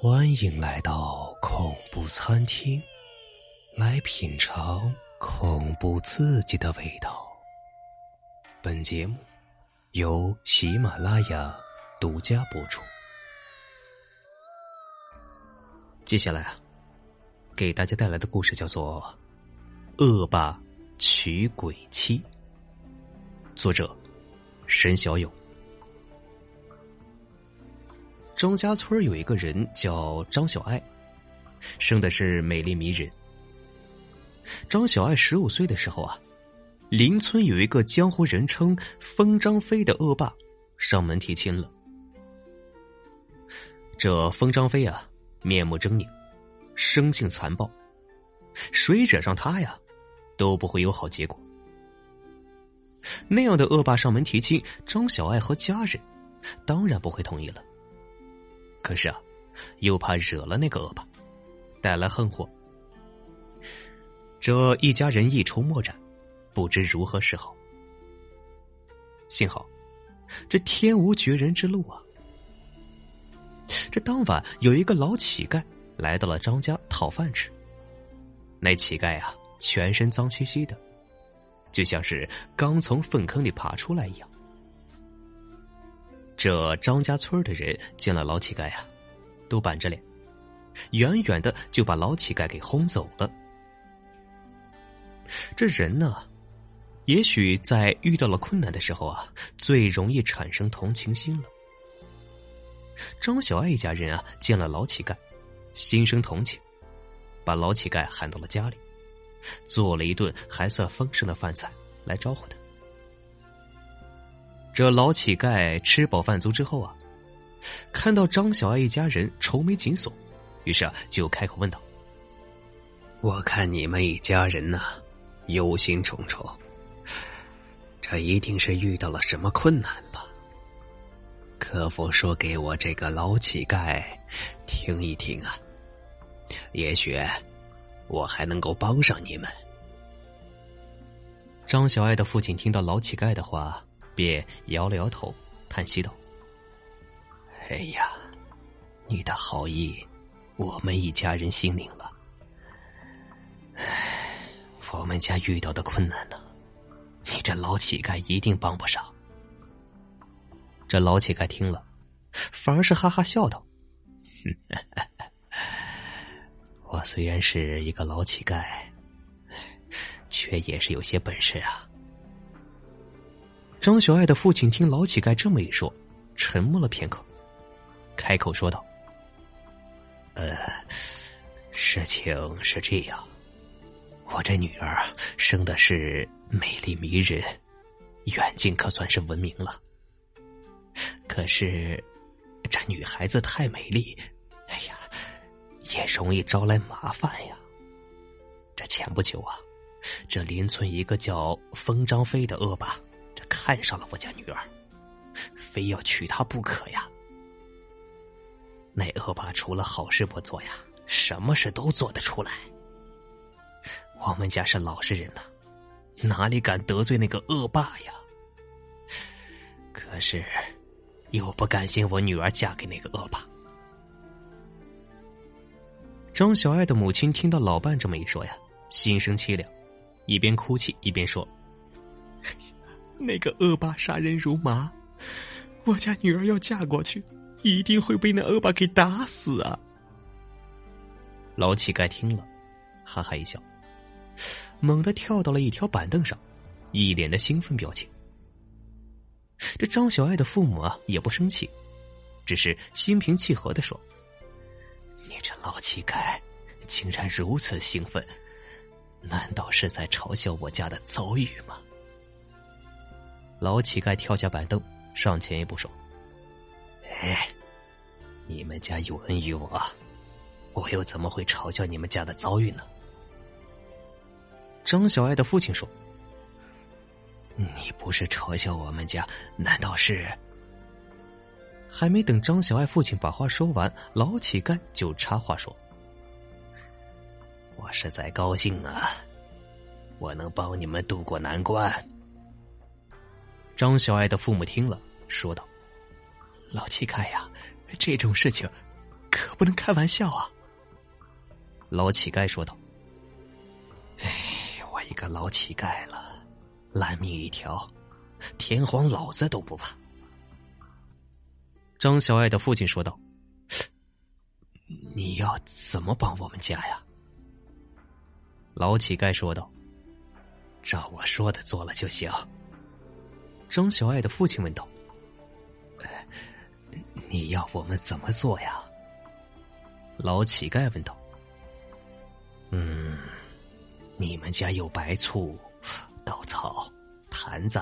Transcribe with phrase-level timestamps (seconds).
[0.00, 2.80] 欢迎来到恐怖餐厅，
[3.74, 7.26] 来品尝恐怖刺激的味道。
[8.62, 9.16] 本节目
[9.94, 11.52] 由喜马拉雅
[12.00, 12.80] 独家播出。
[16.04, 16.54] 接下来啊，
[17.56, 19.02] 给大家带来的故事叫做
[20.04, 20.56] 《恶霸
[20.98, 22.20] 娶鬼妻》，
[23.56, 23.92] 作者
[24.68, 25.28] 沈小勇。
[28.38, 30.80] 张家村有一个人叫张小爱，
[31.80, 33.10] 生的是美丽迷人。
[34.68, 36.16] 张小爱十五岁的时候啊，
[36.88, 40.32] 邻村有一个江湖人称“风张飞”的恶霸
[40.76, 41.68] 上门提亲了。
[43.98, 45.02] 这风张飞啊，
[45.42, 46.06] 面目狰狞，
[46.76, 47.68] 生性残暴，
[48.70, 49.76] 谁惹上他呀，
[50.36, 51.36] 都不会有好结果。
[53.26, 56.00] 那样的恶霸上门提亲，张小爱和家人
[56.64, 57.64] 当然不会同意了。
[58.88, 59.20] 可是啊，
[59.80, 61.06] 又怕惹了那个恶霸，
[61.82, 62.48] 带来横祸。
[64.40, 65.94] 这一家人一筹莫展，
[66.54, 67.54] 不知如何是好。
[69.28, 69.66] 幸好，
[70.48, 72.00] 这天无绝人之路啊！
[73.90, 75.62] 这当晚有一个老乞丐
[75.98, 77.52] 来到了张家讨饭吃。
[78.58, 80.74] 那乞丐啊，全身脏兮兮的，
[81.72, 84.26] 就像是刚从粪坑里爬出来一样。
[86.38, 88.86] 这张家村的人见了老乞丐呀，
[89.48, 90.00] 都板着脸，
[90.92, 93.28] 远远的就把老乞丐给轰走了。
[95.56, 96.16] 这人呢，
[97.06, 101.48] 也许在遇到了困难的时候啊，最容易产生同情心了。
[103.20, 105.16] 张小爱一家人啊，见了老乞丐，
[105.74, 106.60] 心生同情，
[107.44, 108.76] 把老乞丐喊到了家里，
[109.66, 111.68] 做了一顿还算丰盛的饭菜
[112.04, 112.56] 来招呼他。
[114.78, 116.94] 这老乞丐吃饱饭足之后啊，
[117.92, 120.12] 看到张小爱一家人愁眉紧锁，
[120.62, 121.82] 于是啊就开口问道
[123.20, 124.80] ：“我看你们一家人呐，
[125.48, 126.48] 忧心忡忡，
[128.00, 130.24] 这一定是遇到了什么困难吧？
[131.58, 134.00] 可否说给我这个老乞丐
[134.64, 135.58] 听一听啊？
[136.70, 137.18] 也许
[138.06, 139.50] 我还能够帮上你们。”
[141.66, 143.84] 张小爱的父亲听到老乞丐的话。
[144.18, 145.32] 便摇了摇头，
[145.68, 146.12] 叹息道
[147.70, 148.10] ：“哎呀，
[149.06, 150.04] 你的好意，
[150.56, 152.10] 我们一家人心领了。
[153.76, 154.36] 唉，
[154.90, 156.36] 我们家遇到的困难呢，
[157.26, 159.06] 你这老乞丐一定帮不上。”
[160.88, 161.86] 这老乞丐听了，
[162.32, 163.64] 反而是哈哈笑道
[166.90, 168.66] ：“我虽然是一个老乞丐，
[170.26, 171.87] 却也是有些本事啊。”
[173.88, 175.90] 张小爱的父亲听老乞丐这么一说，
[176.36, 177.24] 沉默了片刻，
[178.16, 178.84] 开口说道
[180.36, 180.58] ：“呃，
[181.70, 183.18] 事情是这样，
[184.26, 185.02] 我这女儿
[185.38, 187.42] 生的是美丽迷人，
[188.36, 189.80] 远近可算是闻名了。
[191.26, 191.98] 可是
[192.68, 194.14] 这女孩子太美丽，
[194.66, 194.98] 哎呀，
[195.94, 197.56] 也容易招来麻烦呀。
[198.76, 199.56] 这前不久啊，
[200.28, 202.94] 这邻村一个叫风张飞的恶霸。”
[203.68, 204.56] 看上了我家女儿，
[205.54, 207.06] 非要娶她不可呀！
[208.94, 210.70] 那恶霸除了好事不做呀，
[211.04, 212.50] 什么事都做得出来。
[214.26, 215.42] 我们家是老实人呐，
[216.22, 218.14] 哪里敢得罪那个恶霸呀？
[219.92, 220.42] 可是，
[221.32, 223.46] 又不甘心我女儿嫁给那个恶霸。
[226.32, 228.56] 张小爱的母亲听到老伴这么一说呀，
[228.88, 229.70] 心生凄凉，
[230.24, 231.46] 一边哭泣一边说。
[233.18, 234.90] 那个恶霸杀人如麻，
[235.84, 237.22] 我家女儿要嫁过去，
[237.62, 239.78] 一定会被那恶霸给打死啊！
[241.56, 242.46] 老乞丐听了，
[243.04, 243.60] 哈哈一笑，
[244.80, 246.38] 猛地跳到了一条板凳上，
[246.92, 248.08] 一脸的兴奋表情。
[249.76, 251.68] 这张小爱的父母啊，也不生气，
[252.46, 253.98] 只是心平气和的说
[255.28, 256.38] ：“你这老乞丐，
[256.86, 258.24] 竟然如此兴奋，
[259.20, 261.80] 难道是在嘲笑我家的遭遇吗？”
[263.58, 264.80] 老乞丐跳下板凳，
[265.14, 265.90] 上前一步说
[267.20, 267.48] ：“哎，
[268.46, 269.82] 你们家有恩于我，
[270.74, 272.82] 我又怎么会嘲笑你们家的遭遇呢？”
[274.84, 275.88] 张小爱的父亲说
[277.56, 279.26] ：“你不是嘲笑我们家，
[279.56, 280.26] 难道是？”
[281.90, 285.74] 还没等张小爱父亲把话说完，老乞丐就插话说
[287.76, 289.16] ：“我是在高兴啊，
[290.18, 291.92] 我能帮你们渡过难关。”
[293.78, 295.64] 张小爱的父母听了，说道
[296.74, 297.48] ：“老乞丐呀，
[297.96, 298.68] 这种事情
[299.30, 300.50] 可不能开玩笑啊！
[301.88, 302.76] 老乞丐说道
[304.18, 306.44] ：“哎，我一个老乞丐了，
[306.92, 307.88] 烂命一条，
[308.58, 309.96] 天皇老子都不怕。”
[312.00, 313.16] 张小爱的父亲说道
[315.14, 317.00] ：“你要怎么帮我们家呀？”
[318.74, 319.70] 老乞丐说道
[320.82, 322.28] ：“照我说的做了就行。”
[323.68, 324.88] 张小爱的父亲问道
[327.28, 328.82] ：“你要我们怎么做呀？”
[330.16, 331.16] 老乞丐问道
[332.70, 333.18] ：“嗯，
[334.16, 335.58] 你们家有白醋、
[336.24, 336.90] 稻草、
[337.30, 337.80] 坛子、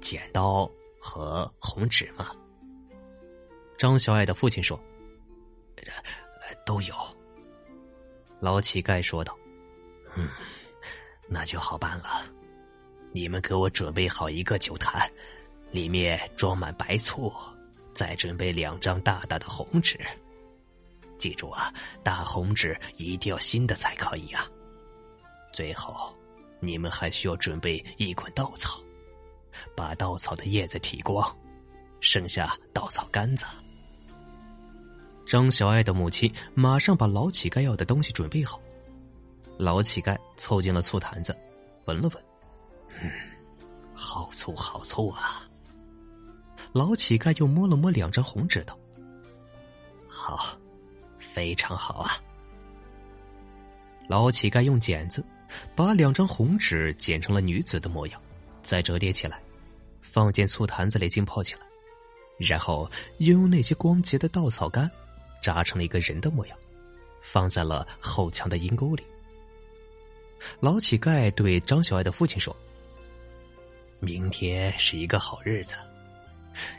[0.00, 0.70] 剪刀
[1.00, 2.30] 和红纸吗？”
[3.78, 4.78] 张小爱的父亲说
[6.64, 6.94] ：“都有。”
[8.38, 9.36] 老乞丐说道。
[10.14, 10.30] 嗯，
[11.28, 12.24] 那就好办了。
[13.16, 15.10] 你们给我准备好一个酒坛，
[15.70, 17.32] 里面装满白醋，
[17.94, 19.98] 再准备两张大大的红纸。
[21.16, 21.72] 记住啊，
[22.04, 24.46] 大红纸一定要新的才可以啊。
[25.50, 26.14] 最后，
[26.60, 28.78] 你们还需要准备一捆稻草，
[29.74, 31.34] 把稻草的叶子剃光，
[32.00, 33.46] 剩下稻草杆子。
[35.24, 38.60] 张小爱的母亲马上把老乞丐要的东西准备好。
[39.56, 41.34] 老乞丐凑近了醋坛子，
[41.86, 42.22] 闻了闻，
[43.02, 43.10] 嗯，
[43.94, 45.48] 好粗好粗啊！
[46.72, 48.78] 老乞丐又摸了摸两张红纸，道
[50.08, 50.56] ：“好，
[51.18, 52.16] 非常好啊！”
[54.08, 55.24] 老乞丐用剪子
[55.74, 58.20] 把两张红纸剪成了女子的模样，
[58.62, 59.40] 再折叠起来，
[60.00, 61.60] 放进醋坛子里浸泡起来，
[62.38, 64.90] 然后又用那些光洁的稻草杆
[65.42, 66.58] 扎成了一个人的模样，
[67.20, 69.04] 放在了后墙的阴沟里。
[70.60, 72.54] 老乞丐对张小爱的父亲说
[73.98, 75.76] ：“明天是一个好日子，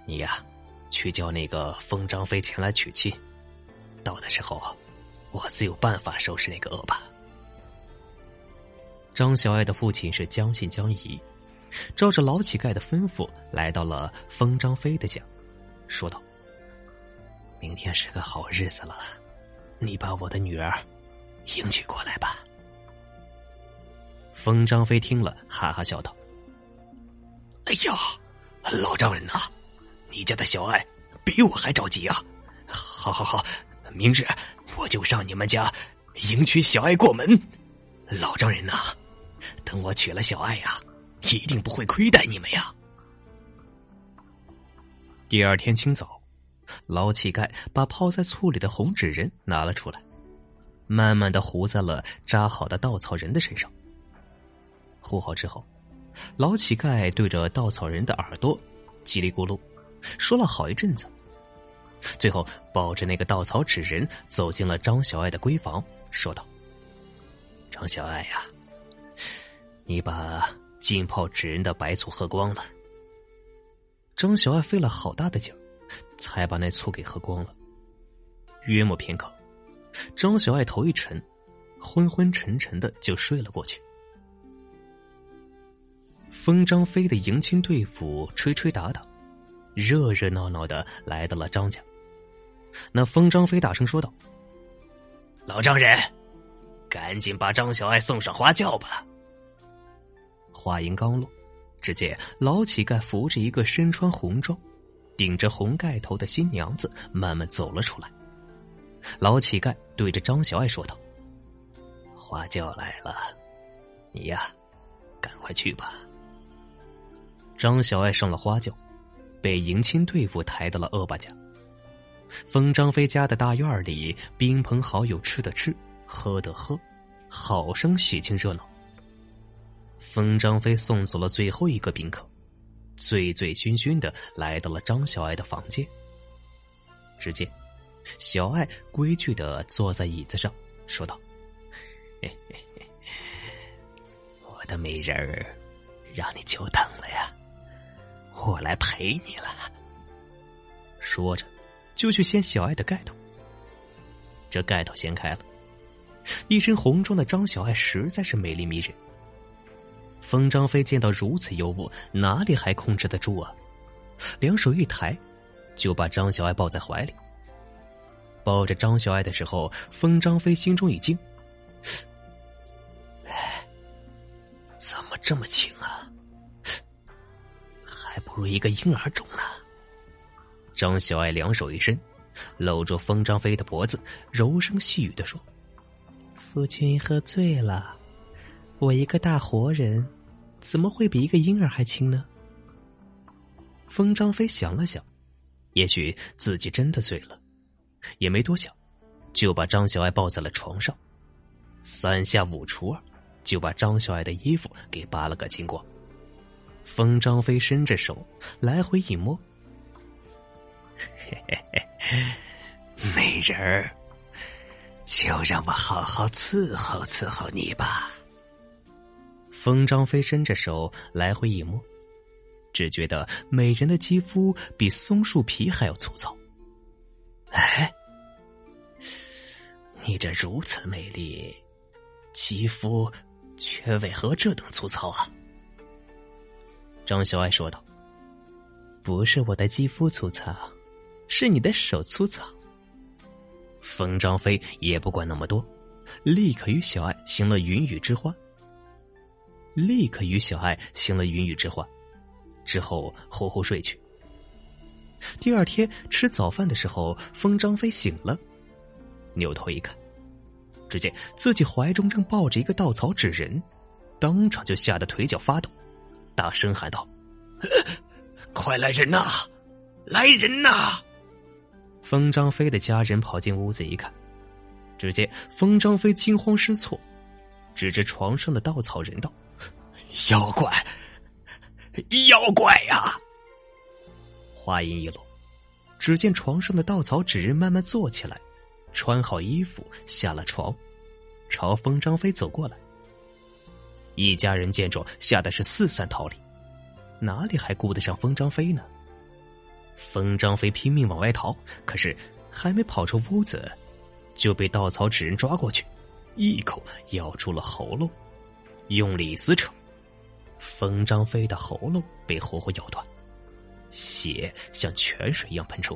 [0.05, 0.43] 你呀，
[0.89, 3.11] 去叫那个封张飞前来娶亲。
[4.03, 4.61] 到的时候，
[5.31, 7.01] 我自有办法收拾那个恶霸。”
[9.13, 11.19] 张小爱的父亲是将信将疑，
[11.95, 15.19] 照着老乞丐的吩咐，来到了封张飞的家，
[15.87, 16.21] 说道
[17.59, 18.95] ：“明天是个好日子了，
[19.79, 20.71] 你把我的女儿
[21.55, 22.43] 迎娶过来吧。”
[24.33, 26.15] 封张飞听了，哈哈笑道
[27.67, 27.93] ：“哎呀，
[28.71, 29.33] 老丈人呐，
[30.09, 30.85] 你家的小爱
[31.25, 32.23] 比我还着急啊！
[32.65, 33.45] 好好好，
[33.91, 34.25] 明日
[34.77, 35.69] 我就上你们家
[36.31, 37.27] 迎娶小爱过门。
[38.09, 38.95] 老丈人呐，
[39.65, 40.79] 等我娶了小爱呀，
[41.23, 42.73] 一定不会亏待你们呀。”
[45.27, 46.21] 第二天清早，
[46.85, 50.01] 老乞丐把泡在醋里的红纸人拿了出来，
[50.87, 53.69] 慢慢的糊在了扎好的稻草人的身上。
[55.01, 55.65] 糊好之后，
[56.35, 58.59] 老乞丐对着稻草人的耳朵
[59.05, 59.59] 叽里咕噜
[60.01, 61.05] 说了好一阵子，
[62.19, 66.45] 最后抱着那个稻草纸人走进了张小爱的闺房，说道
[67.71, 68.45] ：“张小爱呀，
[69.85, 70.49] 你把
[70.79, 72.63] 浸泡纸人的白醋喝光了。”
[74.15, 75.57] 张小爱费了好大的劲儿，
[76.17, 77.49] 才把那醋给喝光了。
[78.65, 79.31] 约莫片刻，
[80.15, 81.21] 张小爱头一沉，
[81.79, 83.81] 昏昏沉沉的就睡了过去。
[86.29, 89.01] 封张飞的迎亲队伍吹吹打打，
[89.73, 91.81] 热热闹闹的来到了张家。
[92.91, 94.13] 那封张飞大声说道
[95.45, 95.97] ：“老丈人，
[96.89, 99.05] 赶紧把张小爱送上花轿吧。”
[100.51, 101.29] 话音刚落，
[101.81, 104.57] 只见老乞丐扶着一个身穿红装、
[105.15, 108.11] 顶着红盖头的新娘子慢慢走了出来。
[109.19, 110.97] 老乞丐对着张小爱说道
[112.13, 113.15] ：“花轿来了，
[114.11, 114.51] 你呀，
[115.21, 115.93] 赶快去吧。”
[117.57, 118.71] 张小爱上了花轿，
[119.41, 121.29] 被迎亲队伍抬到了恶霸家。
[122.51, 126.79] 封张飞家的大院里，宾朋好友吃的吃，喝的喝，
[127.27, 128.69] 好生喜庆热闹。
[129.97, 132.29] 封张飞送走了最后一个宾客，
[132.95, 135.85] 醉醉醺醺的来到了张小爱的房间。
[137.19, 137.49] 只见
[138.19, 140.53] 小爱规矩的坐在椅子上，
[140.85, 141.19] 说道
[142.21, 142.55] ：“嘿嘿，
[144.43, 145.57] 我的美人儿，
[146.13, 147.33] 让你久等了呀。”
[148.45, 149.45] 我来陪你了。
[150.99, 151.45] 说着，
[151.95, 153.15] 就去掀小爱的盖头。
[154.49, 155.39] 这盖头掀开了，
[156.47, 158.93] 一身红装的张小爱实在是美丽迷人。
[160.21, 163.53] 封张飞见到如此尤物，哪里还控制得住啊？
[164.39, 165.17] 两手一抬，
[165.75, 167.13] 就把张小爱抱在怀里。
[168.43, 171.17] 抱着张小爱的时候，封张飞心中一惊
[173.27, 173.65] ：“哎，
[174.77, 176.09] 怎么这么轻啊？”
[178.37, 179.39] 如一个婴儿重呢。
[180.75, 181.99] 张小爱两手一伸，
[182.55, 185.41] 搂住封张飞的脖子，柔声细语的说
[186.37, 187.97] ：“夫君喝醉了，
[188.77, 190.07] 我一个大活人，
[190.61, 192.23] 怎么会比一个婴儿还轻呢？”
[193.89, 195.03] 封张飞想了想，
[195.73, 197.39] 也许自己真的醉了，
[198.19, 198.71] 也没多想，
[199.33, 200.95] 就把张小爱抱在了床上，
[201.81, 203.01] 三下五除二，
[203.43, 205.83] 就把张小爱的衣服给扒了个精光。
[206.95, 208.25] 封张飞伸着手
[208.59, 209.37] 来回一摸，
[210.97, 211.57] 嘿嘿
[211.99, 213.91] 嘿，美人儿，
[215.05, 218.11] 就让我好好伺候伺候你吧。
[219.51, 221.79] 风张飞伸着手来回一摸。
[222.73, 226.35] 只觉得美人的肌肤比松树皮还要粗糙。
[227.49, 227.91] 哎，
[230.03, 231.55] 你这如此美丽，
[232.33, 233.11] 肌肤
[233.55, 235.27] 却为何这等粗糙啊？
[237.07, 237.81] 张小爱说道
[239.01, 240.53] ：“不是我的肌肤粗糙，
[241.29, 242.45] 是你的手粗糙。”
[243.79, 245.65] 冯张飞也不管那么多，
[246.23, 248.35] 立刻与小爱行了云雨之欢。
[249.73, 251.87] 立刻与小爱行了云雨之欢。
[252.65, 253.97] 之后呼呼睡去。
[255.39, 258.37] 第二天吃早饭的时候，风张飞醒了，
[259.33, 259.95] 扭头一看，
[260.89, 263.63] 只见自己怀中正抱着一个稻草纸人，
[264.19, 265.69] 当场就吓得腿脚发抖，
[266.37, 267.05] 大声喊道
[268.53, 269.25] ：“快来人呐！
[270.05, 271.01] 来人呐！”
[271.99, 274.13] 风张飞的家人跑进屋子一看，
[274.99, 276.97] 只见风张飞惊慌失措，
[277.73, 279.33] 指着床上的稻草人道
[280.29, 280.71] ：“妖怪！”
[282.29, 283.17] 妖怪呀！
[284.53, 285.25] 话音一落，
[285.97, 288.39] 只见床上的稻草纸人慢慢坐起来，
[288.93, 290.71] 穿好衣服下了床，
[291.49, 292.77] 朝风张飞走过来。
[294.17, 296.35] 一家人见状，吓得是四散逃离，
[297.19, 298.83] 哪里还顾得上风张飞呢？
[299.95, 301.55] 风张飞拼命往外逃，
[301.85, 302.17] 可是
[302.49, 303.71] 还没跑出屋子，
[304.33, 305.85] 就被稻草纸人抓过去，
[306.35, 308.09] 一口咬住了喉咙，
[308.87, 309.71] 用力撕扯。
[310.57, 313.05] 风张飞的喉咙被活活咬断，
[313.91, 315.95] 血像泉水一样喷出，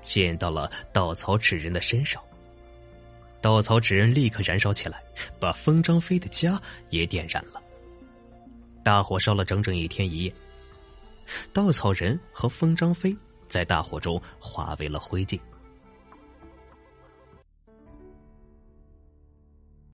[0.00, 2.20] 溅到了稻草纸人的身上。
[3.42, 5.02] 稻草纸人立刻燃烧起来，
[5.40, 6.58] 把风张飞的家
[6.90, 7.60] 也点燃了。
[8.84, 10.34] 大火烧了整整一天一夜，
[11.52, 13.14] 稻草人和风张飞
[13.48, 15.38] 在大火中化为了灰烬。